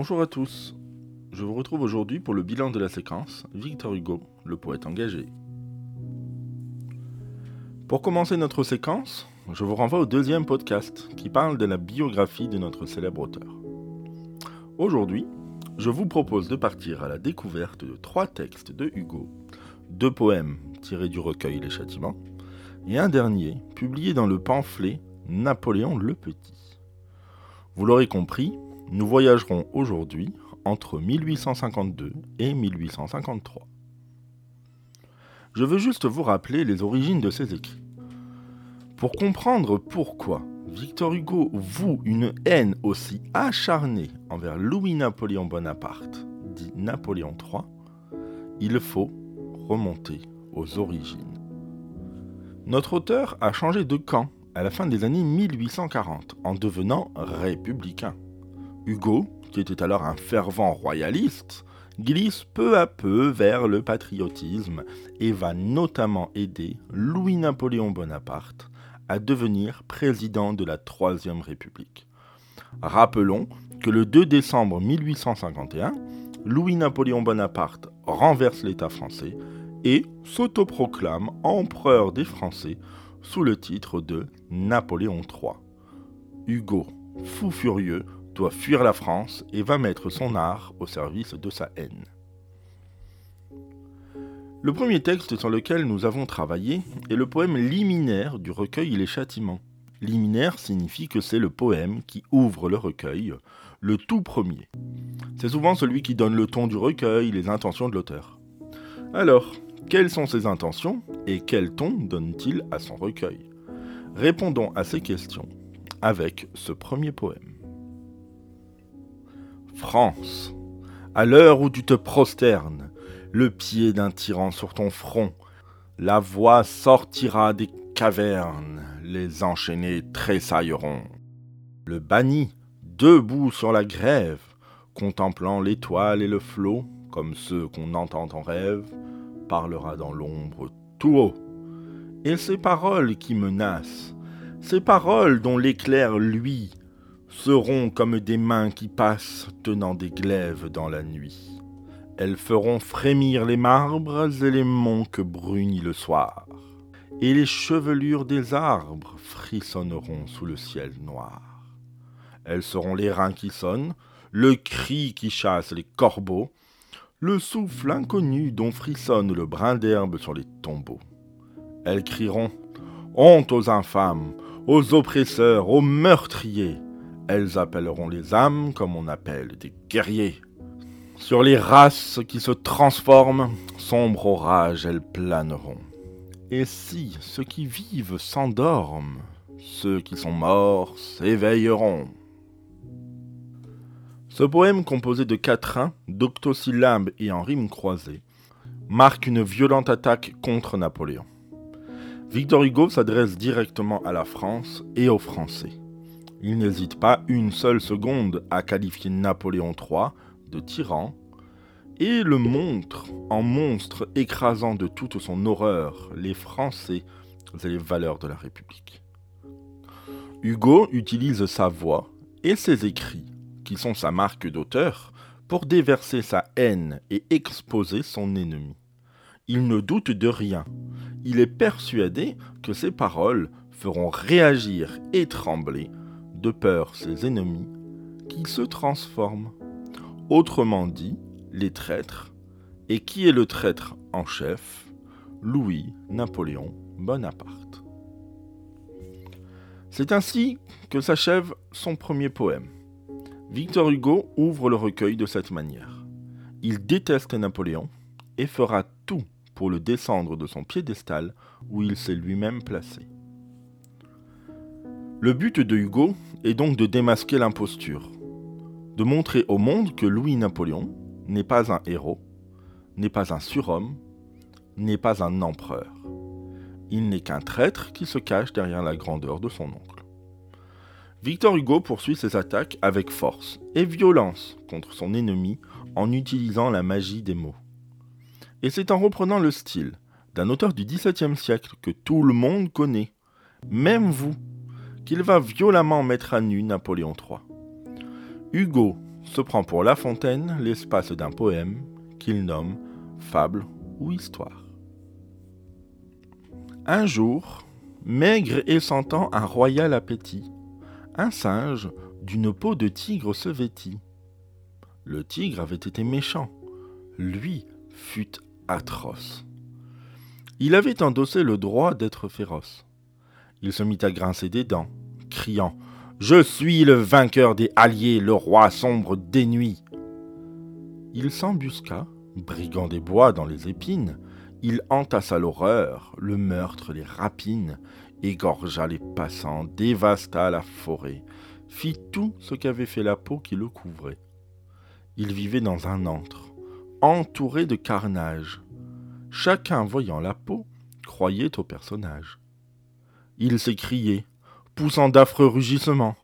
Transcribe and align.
Bonjour 0.00 0.20
à 0.20 0.28
tous. 0.28 0.76
Je 1.32 1.44
vous 1.44 1.54
retrouve 1.54 1.80
aujourd'hui 1.80 2.20
pour 2.20 2.32
le 2.32 2.44
bilan 2.44 2.70
de 2.70 2.78
la 2.78 2.88
séquence 2.88 3.48
Victor 3.52 3.94
Hugo, 3.94 4.20
le 4.44 4.56
poète 4.56 4.86
engagé. 4.86 5.26
Pour 7.88 8.00
commencer 8.00 8.36
notre 8.36 8.62
séquence, 8.62 9.28
je 9.52 9.64
vous 9.64 9.74
renvoie 9.74 9.98
au 9.98 10.06
deuxième 10.06 10.46
podcast 10.46 11.08
qui 11.16 11.28
parle 11.28 11.58
de 11.58 11.64
la 11.64 11.78
biographie 11.78 12.46
de 12.46 12.58
notre 12.58 12.86
célèbre 12.86 13.22
auteur. 13.22 13.52
Aujourd'hui, 14.78 15.26
je 15.78 15.90
vous 15.90 16.06
propose 16.06 16.46
de 16.46 16.54
partir 16.54 17.02
à 17.02 17.08
la 17.08 17.18
découverte 17.18 17.84
de 17.84 17.96
trois 17.96 18.28
textes 18.28 18.70
de 18.70 18.92
Hugo, 18.94 19.28
deux 19.90 20.12
poèmes 20.12 20.58
tirés 20.80 21.08
du 21.08 21.18
recueil 21.18 21.58
Les 21.58 21.70
Châtiments, 21.70 22.14
et 22.86 22.98
un 23.00 23.08
dernier 23.08 23.60
publié 23.74 24.14
dans 24.14 24.28
le 24.28 24.38
pamphlet 24.38 25.00
Napoléon 25.28 25.98
le 25.98 26.14
Petit. 26.14 26.78
Vous 27.74 27.84
l'aurez 27.84 28.06
compris, 28.06 28.52
nous 28.90 29.06
voyagerons 29.06 29.66
aujourd'hui 29.72 30.32
entre 30.64 31.00
1852 31.00 32.12
et 32.38 32.54
1853. 32.54 33.66
Je 35.54 35.64
veux 35.64 35.78
juste 35.78 36.06
vous 36.06 36.22
rappeler 36.22 36.64
les 36.64 36.82
origines 36.82 37.20
de 37.20 37.30
ces 37.30 37.54
écrits. 37.54 37.82
Pour 38.96 39.12
comprendre 39.12 39.78
pourquoi 39.78 40.42
Victor 40.68 41.14
Hugo 41.14 41.50
voue 41.52 42.00
une 42.04 42.34
haine 42.44 42.74
aussi 42.82 43.22
acharnée 43.32 44.08
envers 44.30 44.56
Louis-Napoléon 44.56 45.46
Bonaparte, 45.46 46.26
dit 46.54 46.72
Napoléon 46.76 47.36
III, 47.42 47.62
il 48.60 48.78
faut 48.80 49.10
remonter 49.68 50.20
aux 50.52 50.78
origines. 50.78 51.38
Notre 52.66 52.94
auteur 52.94 53.36
a 53.40 53.52
changé 53.52 53.84
de 53.84 53.96
camp 53.96 54.28
à 54.54 54.62
la 54.62 54.70
fin 54.70 54.86
des 54.86 55.04
années 55.04 55.22
1840 55.22 56.36
en 56.44 56.54
devenant 56.54 57.10
républicain. 57.16 58.14
Hugo, 58.88 59.26
qui 59.52 59.60
était 59.60 59.82
alors 59.82 60.04
un 60.04 60.16
fervent 60.16 60.72
royaliste, 60.72 61.66
glisse 62.00 62.44
peu 62.54 62.78
à 62.78 62.86
peu 62.86 63.28
vers 63.28 63.68
le 63.68 63.82
patriotisme 63.82 64.82
et 65.20 65.30
va 65.30 65.52
notamment 65.52 66.30
aider 66.34 66.78
Louis-Napoléon 66.90 67.90
Bonaparte 67.90 68.70
à 69.10 69.18
devenir 69.18 69.82
président 69.82 70.54
de 70.54 70.64
la 70.64 70.78
Troisième 70.78 71.42
République. 71.42 72.06
Rappelons 72.80 73.46
que 73.80 73.90
le 73.90 74.06
2 74.06 74.24
décembre 74.24 74.80
1851, 74.80 75.92
Louis-Napoléon 76.46 77.20
Bonaparte 77.20 77.88
renverse 78.06 78.62
l'État 78.62 78.88
français 78.88 79.36
et 79.84 80.06
s'autoproclame 80.24 81.28
empereur 81.42 82.12
des 82.12 82.24
Français 82.24 82.78
sous 83.20 83.42
le 83.42 83.58
titre 83.58 84.00
de 84.00 84.28
Napoléon 84.50 85.20
III. 85.20 85.52
Hugo, 86.46 86.86
fou 87.24 87.50
furieux, 87.50 88.06
doit 88.38 88.50
fuir 88.52 88.84
la 88.84 88.92
France 88.92 89.44
et 89.52 89.62
va 89.62 89.78
mettre 89.78 90.10
son 90.10 90.36
art 90.36 90.72
au 90.78 90.86
service 90.86 91.34
de 91.34 91.50
sa 91.50 91.70
haine. 91.76 92.04
Le 94.62 94.72
premier 94.72 95.00
texte 95.00 95.36
sur 95.36 95.50
lequel 95.50 95.84
nous 95.84 96.04
avons 96.04 96.24
travaillé 96.24 96.82
est 97.10 97.16
le 97.16 97.28
poème 97.28 97.56
liminaire 97.56 98.38
du 98.38 98.52
recueil 98.52 98.90
Les 98.90 99.06
Châtiments. 99.06 99.60
Liminaire 100.00 100.56
signifie 100.60 101.08
que 101.08 101.20
c'est 101.20 101.40
le 101.40 101.50
poème 101.50 102.02
qui 102.06 102.22
ouvre 102.30 102.68
le 102.68 102.76
recueil, 102.76 103.34
le 103.80 103.96
tout 103.96 104.22
premier. 104.22 104.68
C'est 105.40 105.48
souvent 105.48 105.74
celui 105.74 106.02
qui 106.02 106.14
donne 106.14 106.36
le 106.36 106.46
ton 106.46 106.68
du 106.68 106.76
recueil, 106.76 107.32
les 107.32 107.48
intentions 107.48 107.88
de 107.88 107.94
l'auteur. 107.94 108.38
Alors, 109.14 109.52
quelles 109.90 110.10
sont 110.10 110.26
ses 110.26 110.46
intentions 110.46 111.02
et 111.26 111.40
quel 111.40 111.72
ton 111.72 111.90
donne-t-il 111.90 112.62
à 112.70 112.78
son 112.78 112.94
recueil? 112.94 113.50
Répondons 114.14 114.70
à 114.76 114.84
ces 114.84 115.00
questions 115.00 115.48
avec 116.02 116.46
ce 116.54 116.70
premier 116.70 117.10
poème. 117.10 117.57
France, 119.78 120.52
à 121.14 121.24
l'heure 121.24 121.60
où 121.60 121.70
tu 121.70 121.84
te 121.84 121.94
prosternes, 121.94 122.90
le 123.32 123.48
pied 123.48 123.92
d'un 123.92 124.10
tyran 124.10 124.50
sur 124.50 124.74
ton 124.74 124.90
front. 124.90 125.32
La 125.98 126.18
voix 126.18 126.64
sortira 126.64 127.54
des 127.54 127.70
cavernes, 127.94 128.82
les 129.04 129.44
enchaînés 129.44 130.02
tressailleront. 130.12 131.02
Le 131.86 132.00
banni, 132.00 132.54
debout 132.82 133.52
sur 133.52 133.70
la 133.70 133.84
grève, 133.84 134.42
contemplant 134.94 135.60
l'étoile 135.60 136.22
et 136.22 136.28
le 136.28 136.40
flot, 136.40 136.84
comme 137.12 137.34
ceux 137.34 137.68
qu'on 137.68 137.94
entend 137.94 138.28
en 138.32 138.42
rêve, 138.42 138.84
parlera 139.48 139.96
dans 139.96 140.12
l'ombre 140.12 140.70
tout 140.98 141.16
haut. 141.16 141.34
Et 142.24 142.36
ces 142.36 142.58
paroles 142.58 143.16
qui 143.16 143.34
menacent, 143.34 144.14
ces 144.60 144.80
paroles 144.80 145.40
dont 145.40 145.56
l'éclair 145.56 146.18
luit, 146.18 146.72
seront 147.38 147.88
comme 147.88 148.18
des 148.18 148.36
mains 148.36 148.72
qui 148.72 148.88
passent 148.88 149.46
tenant 149.62 149.94
des 149.94 150.10
glaives 150.10 150.68
dans 150.70 150.88
la 150.88 151.04
nuit. 151.04 151.60
Elles 152.16 152.36
feront 152.36 152.80
frémir 152.80 153.44
les 153.44 153.56
marbres 153.56 154.28
et 154.42 154.50
les 154.50 154.64
monts 154.64 155.04
que 155.04 155.22
brunit 155.22 155.80
le 155.80 155.92
soir. 155.92 156.46
Et 157.20 157.32
les 157.32 157.46
chevelures 157.46 158.24
des 158.24 158.54
arbres 158.54 159.14
frissonneront 159.18 160.26
sous 160.26 160.46
le 160.46 160.56
ciel 160.56 160.94
noir. 161.00 161.40
Elles 162.44 162.64
seront 162.64 162.96
les 162.96 163.12
reins 163.12 163.32
qui 163.32 163.50
sonnent, 163.50 163.94
le 164.32 164.56
cri 164.56 165.14
qui 165.14 165.30
chasse 165.30 165.70
les 165.70 165.84
corbeaux, 165.84 166.50
le 167.20 167.38
souffle 167.38 167.92
inconnu 167.92 168.50
dont 168.50 168.72
frissonne 168.72 169.32
le 169.32 169.46
brin 169.46 169.76
d'herbe 169.76 170.18
sur 170.18 170.34
les 170.34 170.46
tombeaux. 170.60 171.00
Elles 171.84 172.02
crieront 172.02 172.50
Honte 173.14 173.52
aux 173.52 173.70
infâmes, 173.70 174.32
aux 174.66 174.92
oppresseurs, 174.92 175.68
aux 175.68 175.80
meurtriers. 175.80 176.78
Elles 177.28 177.58
appelleront 177.58 178.08
les 178.08 178.34
âmes 178.34 178.72
comme 178.72 178.96
on 178.96 179.06
appelle 179.06 179.58
des 179.58 179.72
guerriers. 179.90 180.40
Sur 181.16 181.42
les 181.42 181.58
races 181.58 182.20
qui 182.26 182.40
se 182.40 182.52
transforment, 182.52 183.50
sombre 183.76 184.24
orage 184.26 184.86
elles 184.86 185.02
planeront. 185.02 185.78
Et 186.50 186.64
si 186.64 187.16
ceux 187.20 187.44
qui 187.44 187.66
vivent 187.66 188.16
s'endorment, 188.16 189.18
ceux 189.58 190.00
qui 190.00 190.16
sont 190.16 190.32
morts 190.32 190.96
s'éveilleront. 190.96 192.08
Ce 194.30 194.44
poème 194.44 194.84
composé 194.84 195.26
de 195.26 195.36
quatrains, 195.36 195.92
d'octosyllabes 196.06 197.10
et 197.18 197.30
en 197.30 197.42
rimes 197.42 197.68
croisées 197.68 198.22
marque 198.88 199.26
une 199.26 199.42
violente 199.42 199.90
attaque 199.90 200.34
contre 200.42 200.78
Napoléon. 200.78 201.26
Victor 202.30 202.62
Hugo 202.64 202.88
s'adresse 202.88 203.36
directement 203.36 204.02
à 204.04 204.12
la 204.12 204.24
France 204.24 204.82
et 204.96 205.08
aux 205.08 205.18
Français. 205.18 205.78
Il 206.40 206.58
n'hésite 206.58 207.00
pas 207.00 207.24
une 207.26 207.50
seule 207.50 207.80
seconde 207.80 208.44
à 208.50 208.62
qualifier 208.62 209.10
Napoléon 209.10 209.72
III 209.72 210.10
de 210.50 210.60
tyran, 210.60 211.14
et 211.98 212.22
le 212.22 212.38
montre 212.38 213.06
en 213.28 213.42
monstre 213.42 214.08
écrasant 214.14 214.76
de 214.76 214.86
toute 214.86 215.18
son 215.18 215.44
horreur 215.46 216.10
les 216.14 216.34
Français 216.34 217.02
et 217.64 217.68
les 217.68 217.78
valeurs 217.78 218.18
de 218.18 218.28
la 218.28 218.36
République. 218.36 219.02
Hugo 220.42 220.88
utilise 220.92 221.46
sa 221.46 221.66
voix 221.66 222.08
et 222.44 222.54
ses 222.54 222.86
écrits, 222.86 223.26
qui 223.64 223.76
sont 223.76 223.94
sa 223.94 224.12
marque 224.12 224.46
d'auteur, 224.46 225.12
pour 225.48 225.66
déverser 225.66 226.22
sa 226.22 226.44
haine 226.56 227.00
et 227.10 227.24
exposer 227.30 228.02
son 228.02 228.36
ennemi. 228.36 228.76
Il 229.48 229.66
ne 229.66 229.80
doute 229.80 230.10
de 230.12 230.28
rien. 230.28 230.64
Il 231.24 231.40
est 231.40 231.46
persuadé 231.46 232.36
que 232.62 232.74
ses 232.74 232.92
paroles 232.92 233.50
feront 233.70 234.10
réagir 234.10 234.98
et 235.12 235.26
trembler 235.26 235.90
de 236.40 236.50
peur 236.50 236.94
ses 236.94 237.26
ennemis, 237.26 237.66
qui 238.28 238.44
se 238.44 238.62
transforment 238.62 239.50
Autrement 240.30 240.86
dit, 240.86 241.16
les 241.52 241.70
traîtres. 241.70 242.32
Et 242.88 243.00
qui 243.00 243.28
est 243.28 243.32
le 243.32 243.46
traître 243.46 243.96
en 244.12 244.24
chef? 244.24 244.86
Louis-Napoléon 245.42 246.74
Bonaparte. 246.98 247.82
C'est 249.90 250.12
ainsi 250.12 250.58
que 250.90 251.00
s'achève 251.00 251.54
son 251.72 251.96
premier 251.96 252.28
poème. 252.28 252.68
Victor 253.50 253.90
Hugo 253.90 254.26
ouvre 254.36 254.68
le 254.68 254.76
recueil 254.76 255.16
de 255.16 255.26
cette 255.26 255.50
manière. 255.50 256.04
Il 256.62 256.84
déteste 256.84 257.34
Napoléon 257.34 257.88
et 258.36 258.46
fera 258.46 258.84
tout 259.06 259.22
pour 259.54 259.70
le 259.70 259.80
descendre 259.80 260.36
de 260.36 260.46
son 260.46 260.64
piédestal 260.64 261.34
où 261.70 261.82
il 261.82 261.96
s'est 261.96 262.14
lui-même 262.14 262.62
placé. 262.62 263.08
Le 265.20 265.32
but 265.32 265.58
de 265.58 265.76
Hugo 265.76 266.14
est 266.44 266.54
donc 266.54 266.76
de 266.76 266.86
démasquer 266.86 267.38
l'imposture, 267.38 268.08
de 268.96 269.02
montrer 269.02 269.44
au 269.48 269.58
monde 269.58 269.96
que 269.96 270.06
Louis-Napoléon 270.06 270.94
n'est 271.26 271.42
pas 271.42 271.72
un 271.72 271.80
héros, 271.86 272.20
n'est 272.96 273.08
pas 273.08 273.34
un 273.34 273.40
surhomme, 273.40 273.96
n'est 274.76 274.96
pas 274.96 275.24
un 275.24 275.42
empereur. 275.42 275.92
Il 276.92 277.08
n'est 277.08 277.18
qu'un 277.18 277.40
traître 277.40 277.92
qui 277.92 278.06
se 278.06 278.20
cache 278.20 278.52
derrière 278.52 278.84
la 278.84 278.94
grandeur 278.94 279.40
de 279.40 279.48
son 279.48 279.64
oncle. 279.64 280.04
Victor 281.24 281.56
Hugo 281.56 281.80
poursuit 281.80 282.14
ses 282.14 282.36
attaques 282.36 282.78
avec 282.80 283.10
force 283.10 283.58
et 283.74 283.84
violence 283.84 284.56
contre 284.70 284.92
son 284.92 285.14
ennemi 285.14 285.58
en 285.96 286.12
utilisant 286.12 286.70
la 286.70 286.84
magie 286.84 287.22
des 287.22 287.34
mots. 287.34 287.56
Et 288.62 288.70
c'est 288.70 288.92
en 288.92 289.00
reprenant 289.00 289.40
le 289.40 289.50
style 289.50 289.94
d'un 290.36 290.48
auteur 290.48 290.72
du 290.72 290.84
XVIIe 290.84 291.36
siècle 291.36 291.74
que 291.82 291.90
tout 291.90 292.22
le 292.22 292.34
monde 292.34 292.72
connaît, 292.72 293.12
même 293.68 294.12
vous, 294.12 294.36
qu'il 295.08 295.22
va 295.22 295.40
violemment 295.40 296.02
mettre 296.02 296.34
à 296.34 296.42
nu 296.42 296.62
Napoléon 296.62 297.14
III. 297.14 297.38
Hugo 298.52 298.94
se 299.22 299.40
prend 299.40 299.64
pour 299.64 299.82
La 299.82 299.96
Fontaine 299.96 300.58
l'espace 300.60 301.12
d'un 301.12 301.30
poème 301.30 301.80
qu'il 302.18 302.44
nomme 302.44 302.76
fable 303.18 303.64
ou 304.00 304.12
histoire. 304.12 304.66
Un 306.84 307.06
jour, 307.06 307.66
maigre 308.04 308.60
et 308.66 308.80
sentant 308.80 309.30
un 309.32 309.46
royal 309.46 309.94
appétit, 309.94 310.44
un 311.16 311.30
singe 311.30 311.88
d'une 312.22 312.52
peau 312.52 312.74
de 312.74 312.88
tigre 312.88 313.34
se 313.34 313.48
vêtit. 313.48 314.00
Le 315.04 315.24
tigre 315.24 315.62
avait 315.62 315.76
été 315.76 316.04
méchant, 316.04 316.50
lui 317.16 317.64
fut 317.94 318.32
atroce. 318.68 319.46
Il 320.60 320.74
avait 320.74 321.02
endossé 321.02 321.44
le 321.44 321.56
droit 321.56 321.94
d'être 321.94 322.28
féroce. 322.28 322.84
Il 323.62 323.72
se 323.72 323.82
mit 323.82 323.98
à 324.02 324.10
grincer 324.10 324.50
des 324.50 324.64
dents, 324.64 324.88
criant 325.28 325.76
Je 326.18 326.42
suis 326.42 326.84
le 326.84 326.94
vainqueur 326.94 327.54
des 327.54 327.70
alliés, 327.76 328.20
le 328.20 328.32
roi 328.32 328.70
sombre 328.70 329.16
des 329.16 329.46
nuits. 329.46 329.82
Il 331.14 331.30
s'embusqua, 331.30 332.06
brigand 332.36 332.88
des 332.88 333.00
bois 333.00 333.32
dans 333.32 333.46
les 333.46 333.68
épines, 333.68 334.18
il 334.62 334.82
entassa 334.90 335.38
l'horreur, 335.38 336.14
le 336.18 336.36
meurtre, 336.36 336.92
les 336.92 337.04
rapines, 337.04 337.78
égorgea 338.22 338.86
les 338.86 338.98
passants, 338.98 339.64
dévasta 339.64 340.50
la 340.50 340.62
forêt, 340.62 341.22
fit 341.68 341.96
tout 342.12 342.34
ce 342.40 342.54
qu'avait 342.54 342.86
fait 342.86 343.02
la 343.02 343.16
peau 343.16 343.38
qui 343.38 343.54
le 343.54 343.68
couvrait. 343.68 344.18
Il 345.16 345.32
vivait 345.32 345.60
dans 345.60 345.86
un 345.86 346.06
antre, 346.06 346.52
entouré 347.00 347.66
de 347.66 347.76
carnage. 347.76 348.60
Chacun 349.30 349.84
voyant 349.84 350.20
la 350.20 350.34
peau 350.34 350.66
croyait 351.06 351.58
au 351.58 351.64
personnage. 351.64 352.38
Il 353.38 353.58
s'écriait, 353.58 354.26
poussant 354.78 355.08
d'affreux 355.08 355.48
rugissements. 355.48 356.14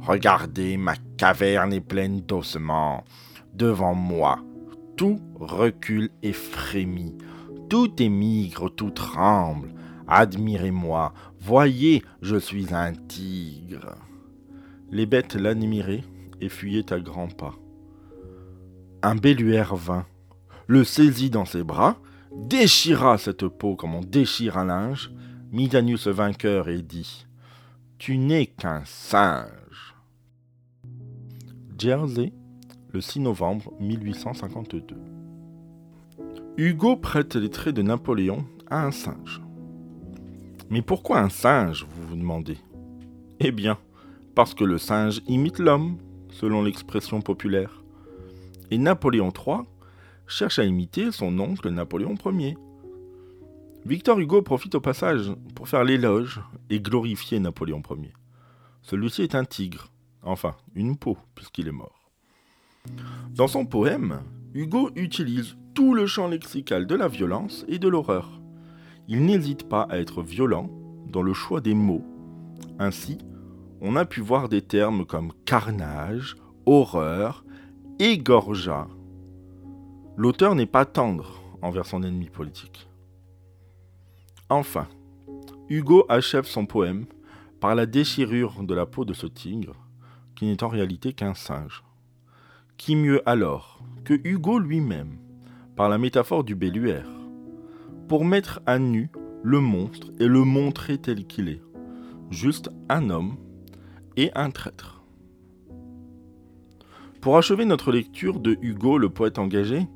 Regardez, 0.00 0.78
ma 0.78 0.94
caverne 1.18 1.74
est 1.74 1.82
pleine 1.82 2.22
d'ossements. 2.22 3.04
Devant 3.52 3.94
moi, 3.94 4.38
tout 4.96 5.20
recule 5.38 6.08
et 6.22 6.32
frémit. 6.32 7.18
Tout 7.68 8.02
émigre, 8.02 8.70
tout 8.74 8.92
tremble. 8.92 9.74
Admirez-moi, 10.06 11.12
voyez, 11.38 12.02
je 12.22 12.36
suis 12.36 12.72
un 12.72 12.94
tigre. 12.94 13.94
Les 14.90 15.04
bêtes 15.04 15.34
l'admiraient 15.34 16.04
et 16.40 16.48
fuyaient 16.48 16.90
à 16.90 17.00
grands 17.00 17.28
pas. 17.28 17.56
Un 19.02 19.16
belluaire 19.16 19.76
vint, 19.76 20.06
le 20.66 20.82
saisit 20.82 21.28
dans 21.28 21.44
ses 21.44 21.62
bras, 21.62 21.98
déchira 22.34 23.18
cette 23.18 23.46
peau 23.48 23.76
comme 23.76 23.94
on 23.94 24.00
déchire 24.00 24.56
un 24.56 24.64
linge, 24.64 25.10
mit 25.52 25.68
ce 25.98 26.08
vainqueur 26.08 26.70
et 26.70 26.80
dit 26.80 27.27
Tu 27.98 28.16
n'es 28.16 28.46
qu'un 28.46 28.84
singe. 28.84 29.96
Jersey, 31.76 32.32
le 32.92 33.00
6 33.00 33.18
novembre 33.18 33.72
1852. 33.80 34.94
Hugo 36.56 36.96
prête 36.96 37.34
les 37.34 37.50
traits 37.50 37.74
de 37.74 37.82
Napoléon 37.82 38.46
à 38.70 38.84
un 38.84 38.92
singe. 38.92 39.42
Mais 40.70 40.80
pourquoi 40.80 41.18
un 41.18 41.28
singe, 41.28 41.88
vous 41.90 42.06
vous 42.06 42.16
demandez? 42.16 42.58
Eh 43.40 43.50
bien, 43.50 43.78
parce 44.36 44.54
que 44.54 44.64
le 44.64 44.78
singe 44.78 45.20
imite 45.26 45.58
l'homme, 45.58 45.98
selon 46.30 46.62
l'expression 46.62 47.20
populaire. 47.20 47.82
Et 48.70 48.78
Napoléon 48.78 49.32
III 49.32 49.62
cherche 50.28 50.60
à 50.60 50.64
imiter 50.64 51.10
son 51.10 51.36
oncle 51.40 51.68
Napoléon 51.68 52.14
Ier. 52.26 52.56
Victor 53.88 54.18
Hugo 54.18 54.42
profite 54.42 54.74
au 54.74 54.82
passage 54.82 55.32
pour 55.54 55.66
faire 55.66 55.82
l'éloge 55.82 56.42
et 56.68 56.78
glorifier 56.78 57.40
Napoléon 57.40 57.80
Ier. 57.90 58.12
Celui-ci 58.82 59.22
est 59.22 59.34
un 59.34 59.46
tigre, 59.46 59.90
enfin 60.22 60.56
une 60.74 60.98
peau, 60.98 61.16
puisqu'il 61.34 61.68
est 61.68 61.72
mort. 61.72 62.10
Dans 63.34 63.48
son 63.48 63.64
poème, 63.64 64.20
Hugo 64.52 64.90
utilise 64.94 65.56
tout 65.72 65.94
le 65.94 66.06
champ 66.06 66.28
lexical 66.28 66.86
de 66.86 66.94
la 66.94 67.08
violence 67.08 67.64
et 67.66 67.78
de 67.78 67.88
l'horreur. 67.88 68.42
Il 69.08 69.24
n'hésite 69.24 69.66
pas 69.66 69.86
à 69.88 69.96
être 69.96 70.22
violent 70.22 70.68
dans 71.06 71.22
le 71.22 71.32
choix 71.32 71.62
des 71.62 71.72
mots. 71.72 72.04
Ainsi, 72.78 73.16
on 73.80 73.96
a 73.96 74.04
pu 74.04 74.20
voir 74.20 74.50
des 74.50 74.60
termes 74.60 75.06
comme 75.06 75.32
carnage, 75.46 76.36
horreur, 76.66 77.42
égorgeat. 78.00 78.86
L'auteur 80.18 80.54
n'est 80.54 80.66
pas 80.66 80.84
tendre 80.84 81.42
envers 81.62 81.86
son 81.86 82.02
ennemi 82.02 82.28
politique. 82.28 82.87
Enfin, 84.50 84.88
Hugo 85.68 86.06
achève 86.08 86.46
son 86.46 86.64
poème 86.64 87.04
par 87.60 87.74
la 87.74 87.84
déchirure 87.84 88.62
de 88.62 88.74
la 88.74 88.86
peau 88.86 89.04
de 89.04 89.12
ce 89.12 89.26
tigre, 89.26 89.76
qui 90.34 90.46
n'est 90.46 90.64
en 90.64 90.68
réalité 90.68 91.12
qu'un 91.12 91.34
singe. 91.34 91.84
Qui 92.78 92.96
mieux 92.96 93.28
alors 93.28 93.82
que 94.04 94.14
Hugo 94.24 94.58
lui-même 94.58 95.18
par 95.76 95.90
la 95.90 95.98
métaphore 95.98 96.44
du 96.44 96.54
belluaire, 96.54 97.10
pour 98.08 98.24
mettre 98.24 98.60
à 98.64 98.78
nu 98.78 99.10
le 99.42 99.60
monstre 99.60 100.08
et 100.18 100.26
le 100.26 100.44
montrer 100.44 100.96
tel 100.96 101.26
qu'il 101.26 101.50
est, 101.50 101.62
juste 102.30 102.70
un 102.88 103.10
homme 103.10 103.36
et 104.16 104.30
un 104.34 104.50
traître. 104.50 105.04
Pour 107.20 107.36
achever 107.36 107.66
notre 107.66 107.92
lecture 107.92 108.40
de 108.40 108.56
Hugo 108.62 108.96
le 108.96 109.10
poète 109.10 109.38
engagé, 109.38 109.86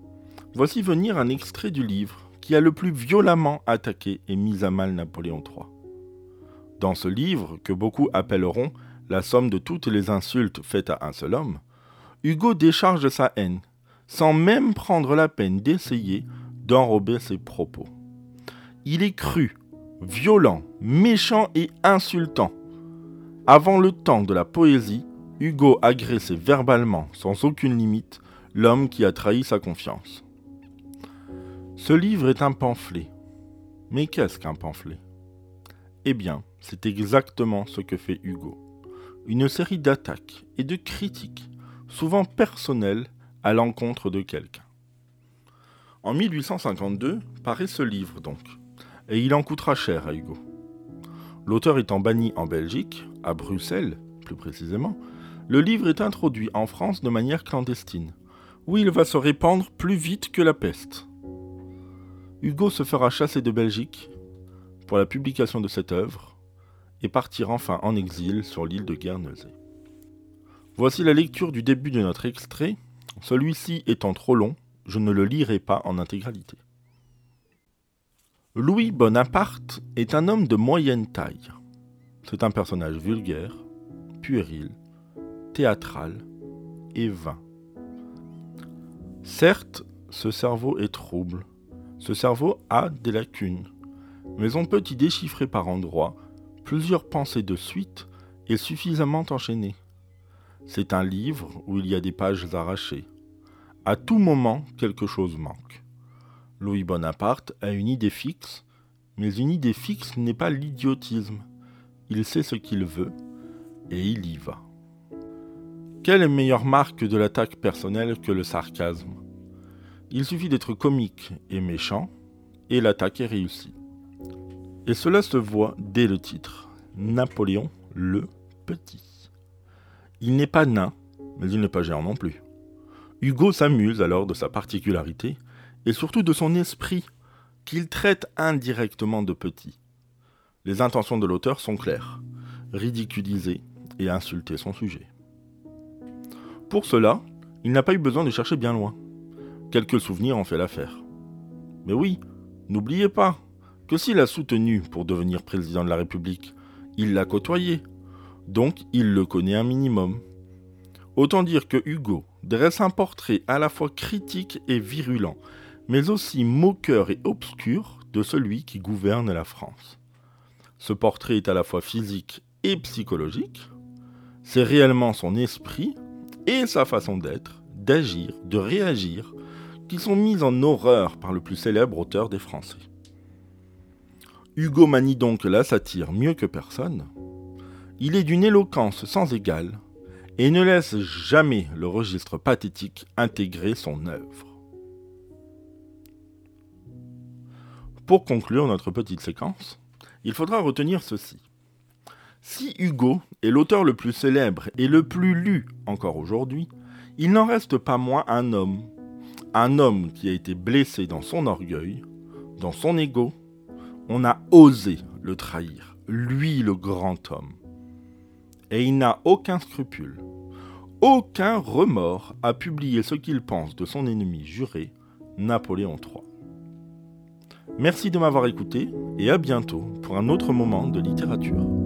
voici 0.55 0.83
venir 0.83 1.17
un 1.17 1.31
extrait 1.31 1.71
du 1.71 1.87
livre 1.87 2.22
qui 2.43 2.55
a 2.55 2.61
le 2.61 2.73
plus 2.73 2.91
violemment 2.91 3.63
attaqué 3.67 4.21
et 4.29 4.37
mis 4.37 4.65
à 4.65 4.71
mal 4.71 4.93
Napoléon 4.93 5.43
III. 5.43 5.65
Dans 6.81 6.95
ce 6.95 7.09
livre, 7.09 7.59
que 7.65 7.73
beaucoup 7.73 8.11
appelleront 8.13 8.73
la 9.09 9.23
somme 9.23 9.49
de 9.49 9.59
toutes 9.59 9.87
les 9.87 10.11
insultes 10.11 10.61
faites 10.63 10.91
à 10.91 10.99
un 11.01 11.13
seul 11.13 11.35
homme, 11.35 11.61
Hugo 12.25 12.53
décharge 12.53 13.09
sa 13.09 13.33
haine 13.37 13.61
sans 14.07 14.35
même 14.35 14.75
prendre 14.75 15.15
la 15.17 15.29
peine 15.29 15.61
d'essayer 15.61 16.27
d'enrober 16.67 17.19
ses 17.19 17.39
propos. 17.39 17.87
Il 18.85 19.03
est 19.03 19.13
cru, 19.13 19.57
violent, 20.03 20.63
méchant 20.81 21.49
et 21.55 21.71
insultant. 21.83 22.53
Avant 23.47 23.79
le 23.79 23.91
temps 23.91 24.23
de 24.23 24.35
la 24.35 24.45
poésie, 24.45 25.07
Hugo 25.41 25.79
agressait 25.81 26.37
verbalement, 26.37 27.09
sans 27.13 27.45
aucune 27.45 27.79
limite, 27.79 28.21
l'homme 28.55 28.89
qui 28.89 29.05
a 29.05 29.13
trahi 29.13 29.45
sa 29.45 29.59
confiance. 29.59 30.22
Ce 31.85 31.93
livre 31.93 32.29
est 32.29 32.43
un 32.43 32.53
pamphlet. 32.53 33.11
Mais 33.91 34.07
qu'est-ce 34.07 34.39
qu'un 34.39 34.55
pamphlet? 34.55 35.01
Eh 36.05 36.15
bien, 36.15 36.45
c'est 36.61 36.87
exactement 36.87 37.67
ce 37.67 37.81
que 37.81 37.97
fait 37.97 38.21
Hugo. 38.23 38.57
Une 39.27 39.49
série 39.49 39.81
d'attaques 39.81 40.45
et 40.59 40.63
de 40.63 40.77
critiques, 40.77 41.51
souvent 41.89 42.25
personnelles, 42.25 43.09
à 43.43 43.53
l'encontre 43.53 44.11
de 44.11 44.23
quelqu'un. 44.23 44.63
En 46.05 46.15
1852 46.15 47.19
paraît 47.43 47.67
ce 47.67 47.83
livre 47.83 48.21
donc, 48.21 48.39
et 49.09 49.19
il 49.19 49.35
en 49.35 49.43
coûtera 49.43 49.75
cher 49.75 50.07
à 50.07 50.15
Hugo. 50.15 50.39
L'auteur 51.47 51.81
étant 51.81 51.99
banni 51.99 52.33
en 52.37 52.47
Belgique, 52.47 53.05
à 53.25 53.35
Bruxelles 53.35 53.99
plus 54.25 54.37
précisément, 54.37 54.97
le 55.49 55.61
livre 55.61 55.89
est 55.89 56.01
introduit 56.01 56.49
en 56.55 56.69
France 56.69 57.01
de 57.01 57.11
manière 57.11 57.43
clandestine, 57.43 58.13
où 58.69 58.77
il 58.77 58.89
va 58.89 59.05
se 59.05 59.17
répandre 59.17 59.69
plus 59.73 59.97
vite 59.97 60.31
que 60.31 60.43
la 60.43 60.55
peste. 60.55 61.09
Hugo 62.43 62.71
se 62.71 62.83
fera 62.83 63.09
chasser 63.09 63.41
de 63.41 63.51
Belgique 63.51 64.11
pour 64.87 64.99
la 64.99 65.07
publication 65.07 65.61
de 65.61 65.69
cette 65.69 65.93
œuvre 65.93 66.37
et 67.03 67.09
partir 67.09 67.51
enfin 67.51 67.79
en 67.83 67.97
exil 67.97 68.45
sur 68.45 68.67
l'île 68.67 68.85
de 68.85 68.95
Guernesey. 68.95 69.55
Voici 70.77 71.05
la 71.05 71.15
lecture 71.15 71.53
du 71.53 71.63
début 71.63 71.91
de 71.91 72.01
notre 72.01 72.27
extrait 72.27 72.77
celui-ci 73.21 73.83
étant 73.87 74.15
trop 74.15 74.35
long, 74.35 74.57
je 74.87 74.99
ne 74.99 75.13
le 75.13 75.25
lirai 75.25 75.59
pas 75.59 75.83
en 75.85 75.99
intégralité. 75.99 76.57
Louis 78.55 78.91
Bonaparte 78.91 79.81
est 79.97 80.15
un 80.15 80.29
homme 80.29 80.49
de 80.49 80.57
moyenne 80.57 81.07
taille. 81.07 81.51
C'est 82.25 82.43
un 82.43 82.51
personnage 82.51 82.97
vulgaire, 82.97 83.57
puéril, 84.21 84.71
théâtral 85.55 86.25
et 86.95 87.09
vain. 87.09 87.39
Certes, 89.23 89.85
ce 90.11 90.31
cerveau 90.31 90.79
est 90.79 90.93
trouble, 90.93 91.47
ce 92.03 92.15
cerveau 92.15 92.59
a 92.69 92.89
des 92.89 93.13
lacunes, 93.13 93.69
mais 94.37 94.57
on 94.57 94.65
peut 94.65 94.83
y 94.91 94.97
déchiffrer 94.97 95.47
par 95.47 95.69
endroits 95.69 96.17
plusieurs 96.65 97.09
pensées 97.09 97.45
de 97.45 97.55
suite 97.55 98.09
et 98.49 98.57
suffisamment 98.57 99.25
enchaînées. 99.31 99.77
C'est 100.67 100.95
un 100.95 101.05
livre 101.05 101.63
où 101.69 101.79
il 101.79 101.87
y 101.87 101.95
a 101.95 102.01
des 102.01 102.11
pages 102.11 102.53
arrachées, 102.53 103.07
à 103.85 103.95
tout 103.95 104.19
moment, 104.19 104.65
quelque 104.79 105.07
chose 105.07 105.39
manque. 105.39 105.85
Louis 106.59 106.83
Bonaparte 106.83 107.53
a 107.61 107.71
une 107.71 107.87
idée 107.87 108.11
fixe, 108.11 108.65
mais 109.17 109.33
une 109.37 109.51
idée 109.51 109.73
fixe 109.73 110.17
n'est 110.17 110.35
pas 110.35 110.51
l'idiotisme. 110.51 111.45
Il 112.11 112.25
sait 112.25 112.43
ce 112.43 112.57
qu'il 112.57 112.85
veut, 112.85 113.13
et 113.91 114.05
il 114.05 114.27
y 114.27 114.39
va. 114.39 114.61
Quelle 116.03 116.23
est 116.23 116.29
meilleure 116.29 116.65
marque 116.65 117.05
de 117.05 117.17
l'attaque 117.17 117.57
personnelle 117.57 118.19
que 118.19 118.33
le 118.33 118.43
sarcasme? 118.43 119.22
Il 120.13 120.25
suffit 120.25 120.49
d'être 120.49 120.75
comique 120.75 121.33
et 121.51 121.61
méchant, 121.61 122.11
et 122.71 122.81
l'attaque 122.81 123.21
est 123.21 123.27
réussie. 123.27 123.75
Et 124.87 124.95
cela 124.95 125.23
se 125.23 125.37
voit 125.37 125.75
dès 125.79 126.07
le 126.07 126.19
titre. 126.19 126.69
Napoléon 126.97 127.71
le 127.95 128.29
Petit. 128.67 129.31
Il 130.21 130.37
n'est 130.37 130.47
pas 130.47 130.67
nain, 130.67 130.93
mais 131.39 131.51
il 131.51 131.61
n'est 131.61 131.69
pas 131.69 131.83
géant 131.83 132.03
non 132.03 132.15
plus. 132.15 132.43
Hugo 133.23 133.51
s'amuse 133.51 134.01
alors 134.01 134.27
de 134.27 134.35
sa 134.35 134.49
particularité 134.49 135.37
et 135.85 135.93
surtout 135.93 136.23
de 136.23 136.33
son 136.33 136.55
esprit, 136.55 137.05
qu'il 137.65 137.89
traite 137.89 138.27
indirectement 138.37 139.23
de 139.23 139.33
petit. 139.33 139.81
Les 140.65 140.81
intentions 140.81 141.19
de 141.19 141.27
l'auteur 141.27 141.59
sont 141.59 141.77
claires 141.77 142.21
ridiculiser 142.73 143.61
et 143.99 144.09
insulter 144.09 144.57
son 144.57 144.73
sujet. 144.73 145.07
Pour 146.71 146.85
cela, 146.85 147.21
il 147.65 147.73
n'a 147.73 147.83
pas 147.83 147.93
eu 147.93 147.99
besoin 147.99 148.25
de 148.25 148.31
chercher 148.31 148.57
bien 148.57 148.73
loin. 148.73 148.95
Quelques 149.73 150.03
souvenirs 150.03 150.37
ont 150.37 150.45
fait 150.45 150.59
l'affaire. 150.59 151.03
Mais 151.87 151.95
oui, 151.95 152.21
n'oubliez 152.69 153.09
pas 153.09 153.39
que 153.89 153.97
s'il 153.97 154.21
a 154.21 154.27
soutenu 154.27 154.83
pour 154.83 155.07
devenir 155.07 155.43
président 155.43 155.83
de 155.83 155.89
la 155.89 155.97
République, 155.97 156.55
il 156.99 157.15
l'a 157.15 157.25
côtoyé, 157.25 157.83
donc 158.47 158.81
il 158.93 159.15
le 159.15 159.25
connaît 159.25 159.55
un 159.55 159.65
minimum. 159.65 160.21
Autant 161.17 161.43
dire 161.43 161.69
que 161.69 161.81
Hugo 161.87 162.27
dresse 162.43 162.83
un 162.83 162.91
portrait 162.91 163.45
à 163.47 163.59
la 163.59 163.71
fois 163.71 163.89
critique 163.89 164.61
et 164.69 164.79
virulent, 164.79 165.39
mais 165.89 166.11
aussi 166.11 166.45
moqueur 166.45 167.11
et 167.11 167.21
obscur 167.25 167.99
de 168.13 168.23
celui 168.23 168.65
qui 168.65 168.79
gouverne 168.79 169.33
la 169.33 169.45
France. 169.45 169.99
Ce 170.77 170.93
portrait 170.93 171.39
est 171.39 171.49
à 171.49 171.55
la 171.55 171.63
fois 171.63 171.81
physique 171.81 172.43
et 172.63 172.77
psychologique. 172.77 173.71
C'est 174.43 174.65
réellement 174.65 175.15
son 175.15 175.35
esprit 175.35 175.95
et 176.47 176.67
sa 176.67 176.85
façon 176.85 177.17
d'être, 177.17 177.63
d'agir, 177.75 178.35
de 178.45 178.59
réagir, 178.59 179.33
sont 179.99 180.17
mis 180.17 180.43
en 180.43 180.63
horreur 180.63 181.17
par 181.17 181.33
le 181.33 181.41
plus 181.41 181.57
célèbre 181.57 181.99
auteur 181.99 182.29
des 182.29 182.39
Français. 182.39 182.79
Hugo 184.57 184.87
manie 184.87 185.17
donc 185.17 185.45
la 185.45 185.65
satire 185.65 186.13
mieux 186.13 186.35
que 186.35 186.47
personne. 186.47 187.07
Il 187.99 188.17
est 188.17 188.25
d'une 188.25 188.45
éloquence 188.45 189.05
sans 189.07 189.33
égale 189.33 189.79
et 190.39 190.51
ne 190.51 190.63
laisse 190.63 190.99
jamais 190.99 191.69
le 191.75 191.87
registre 191.87 192.37
pathétique 192.39 193.07
intégrer 193.17 193.75
son 193.75 194.07
œuvre. 194.07 194.47
Pour 198.07 198.25
conclure 198.25 198.67
notre 198.67 198.91
petite 198.91 199.21
séquence, 199.21 199.79
il 200.25 200.35
faudra 200.35 200.61
retenir 200.61 201.03
ceci. 201.03 201.39
Si 202.41 202.75
Hugo 202.79 203.21
est 203.43 203.51
l'auteur 203.51 203.85
le 203.85 203.95
plus 203.95 204.13
célèbre 204.13 204.69
et 204.77 204.89
le 204.89 205.05
plus 205.05 205.35
lu 205.35 205.67
encore 205.87 206.17
aujourd'hui, 206.17 206.69
il 207.17 207.31
n'en 207.31 207.47
reste 207.47 207.79
pas 207.79 207.99
moins 207.99 208.25
un 208.27 208.53
homme. 208.53 208.83
Un 209.55 209.79
homme 209.79 210.13
qui 210.13 210.31
a 210.31 210.33
été 210.33 210.55
blessé 210.55 211.07
dans 211.07 211.21
son 211.21 211.47
orgueil, 211.47 212.03
dans 212.59 212.73
son 212.73 212.97
ego. 212.97 213.33
On 214.09 214.25
a 214.25 214.41
osé 214.51 214.99
le 215.21 215.37
trahir, 215.37 215.97
lui 216.09 216.63
le 216.63 216.75
grand 216.75 217.31
homme. 217.31 217.53
Et 218.71 218.85
il 218.85 218.97
n'a 218.97 219.21
aucun 219.25 219.59
scrupule, 219.59 220.19
aucun 221.03 221.59
remords 221.59 222.35
à 222.43 222.55
publier 222.55 223.03
ce 223.03 223.15
qu'il 223.15 223.43
pense 223.43 223.77
de 223.77 223.85
son 223.85 224.07
ennemi 224.07 224.45
juré, 224.45 224.91
Napoléon 225.37 225.97
III. 225.97 226.23
Merci 227.79 228.11
de 228.11 228.19
m'avoir 228.19 228.47
écouté 228.47 228.89
et 229.19 229.31
à 229.31 229.37
bientôt 229.37 229.85
pour 230.03 230.17
un 230.17 230.29
autre 230.31 230.53
moment 230.53 230.89
de 230.89 231.01
littérature. 231.01 231.82